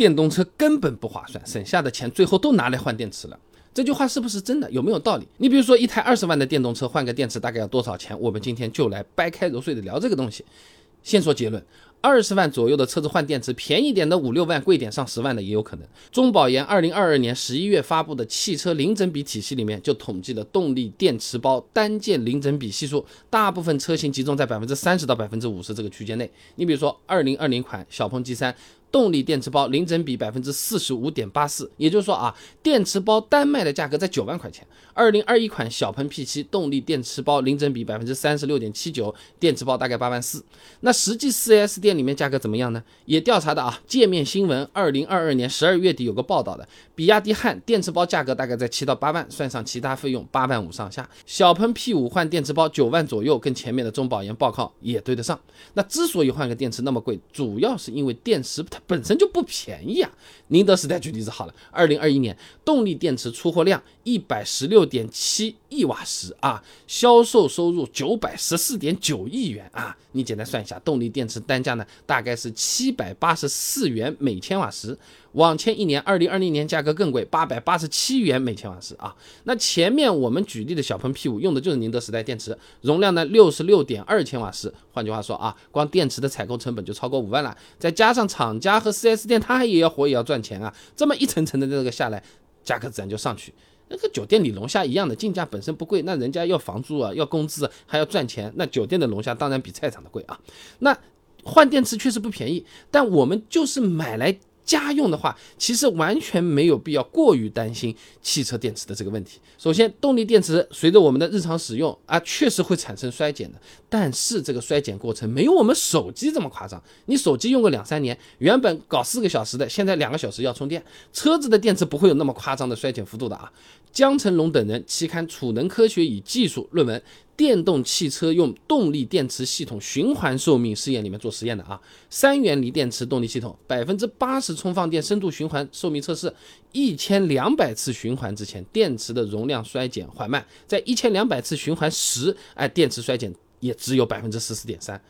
[0.00, 3.38] 电动车根本不划算，省下的钱最后都拿来换电池了。
[3.74, 4.70] 这句话是不是真的？
[4.70, 5.28] 有没有道理？
[5.36, 8.18] 你比如说，一台二十万的电动车换个电池大概要多少钱？
[8.18, 10.42] 我们今天就来掰开揉碎的聊这个东西。
[11.02, 11.62] 先说结论，
[12.02, 15.86] 二十万左右的车子换电池，便宜点的五六万，贵点上十万的也有可能。
[16.10, 26.30] 中保研二零二二年十一月发布的汽车零整比体系里面就统计了动力电池包单件零整比系数，大部分车型集中在百分之三十到百分之五十这个区间内。
[26.56, 28.54] 你比如说二零二零款小鹏 G 三。
[28.92, 34.66] 动力电池包零整比百分之四十五点八四，也就是说啊，电池包单卖的价格在九万块钱。
[34.94, 40.44] 二零二一款小鹏 P7 动力电池包零整比百分之三十六点七九，电池包大概八万四。
[40.80, 42.80] 那实际四 S 店店里面价格怎么样呢？
[43.04, 51.08] 也调查的啊，界面新闻二零二二年十二月底有个报道的，比亚迪汉电池包价格大概在七到八万，算上其他费用八万五上下。
[51.26, 55.36] 小鹏 P5 换电池包九万左右，跟前面的中保研报告也对得上。
[55.74, 58.80] 那之所以换个电池那么贵，主要是因为电池它。
[58.86, 60.10] 本身就不便宜啊！
[60.48, 74.96] 宁德时代举例子好了，二零二一年动力电池出货量一百十六点七亿瓦时啊，销售收入九百十四点九亿元啊，你简单算一下，动力电池单价呢大概是七百八十四元每千瓦时。
[75.32, 79.14] 往前一年，二零二零年价格更贵，八百八十七元每千瓦时啊。
[79.44, 84.72] 那前面我们举例的小鹏 P5 用的就是宁德时代电池，容量呢六十六点二千瓦时。
[84.92, 90.74] 换句话说啊，光电池的采购成本就超过五万了，再加上厂家和 4S 店，他也要活也要赚钱啊。
[90.96, 92.20] 这么一层层的这个下来，
[92.64, 93.54] 价格自然就上去。
[93.92, 100.38] 那个酒店里龙虾一样的，进价本身不贵，那人家要房租啊，要工资，还要赚钱，那酒店的龙虾当然比菜场的贵啊。
[100.78, 100.96] 那
[101.44, 104.38] 换电池确实不便宜，但我们就是买来。
[104.62, 109.40] 家用的话，其实完全没有必要过于担心汽车电池的这个问题。
[109.58, 116.80] 首先，动力电池随着我们的日常使用啊，确实会产生衰减的，但是这个衰减过程没有我们手机这么夸张。
[117.06, 120.80] 你手机用个两三年，原本搞四个小时的，现在两个小时要充电。
[121.12, 123.50] 车子的电池不会有那么夸张的衰减幅度的啊。
[123.90, 127.02] 江成龙等人期刊《储能科学与技术》论文。
[127.40, 131.80] 电动汽车用动力电池系统循环寿命试验里面做实验的啊，
[132.10, 136.30] 三元锂电池动力系统百分之八十充放电深度循环寿命测试，
[136.72, 145.02] 一千两百次循环之前，电池的容量衰减缓慢，在一千两百次循环时，哎，电池衰减也只有百分之十四点三。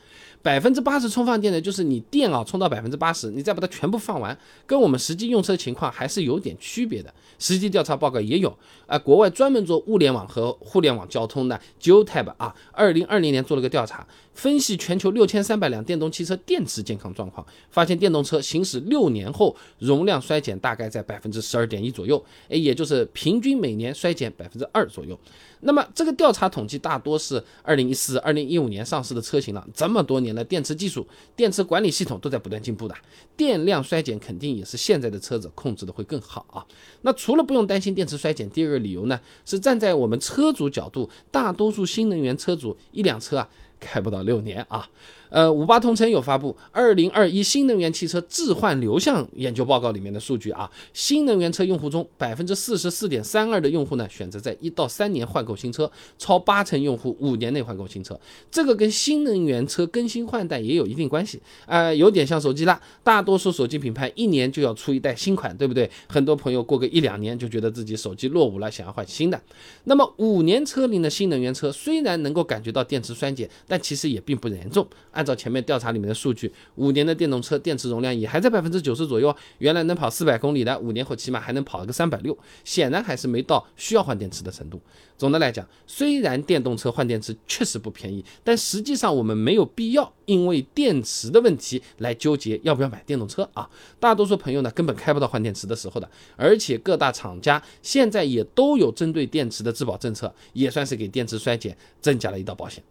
[0.43, 4.37] 百分之八十充放电呢，就是你电啊充到百分之八十，你再把它全部放完，
[4.67, 7.13] 跟我们实际用车情况还是有点区别的。
[7.39, 8.55] 实际调查报告也有
[8.87, 25.19] 啊，国外专门做物联网和互联网交通的 Geotab 啊，二零二零年做了个调查，分析全球六千三百辆电动汽车电池健康状况，发现电动车行驶六年后容量衰减大概在百分之十二点一左右，哎，也就是平均每年衰减百分之二左右。
[25.63, 30.30] 那么这个调查统计大多是二零一四、二零一五年上市的车型了，这么多年。
[30.35, 32.95] 那电池技术、电池管理系统都在不断进步的，
[33.37, 36.67] 电量衰减肯定也是现在的车子控制的会更好啊。
[37.03, 43.49] 那除了不用担心电池衰减，第二个理由呢是站在我们车主角度，大多数新能源车主一辆车啊
[43.79, 44.89] 开不到六年啊。
[45.31, 58.19] 呃，五八同城有发布二零二一新能源汽车置换流向研究报告里面的数据啊，新能源车用户中百分之四十四点三二的用户呢选择在一到三年换购新车，超八成用户五年内换购新车，
[58.51, 65.89] 这个跟新能源车更新换代也有一定关系啊，有点像手机啦，大多数手机品牌一年就要出一代新款，对不对？
[66.09, 69.41] 很多朋友过个一两年就觉得自己手机落伍了，想要换新的。
[69.85, 74.87] 那么五年车龄的新能源车虽然能够感觉到电池衰减，但其实也并不严重。
[75.21, 84.81] 按照前面调查里面的数据，五年的电动车电池容量也还在百分之九十左右，原来能跑四百公里的，五年后起码还能跑个三百六，显然还是没到需要换电池的程度。
[85.19, 93.69] 总的来讲，虽然电动车换电池确实不便宜，但实际上我们没有必要因为电池的问题来纠结要不要买电动车啊。
[93.99, 102.83] 大多数朋友呢根本开不到换电池的时候的，而且各大厂家现在也都有针对电池的质保政策，也算是给电池衰减增加了一道保险。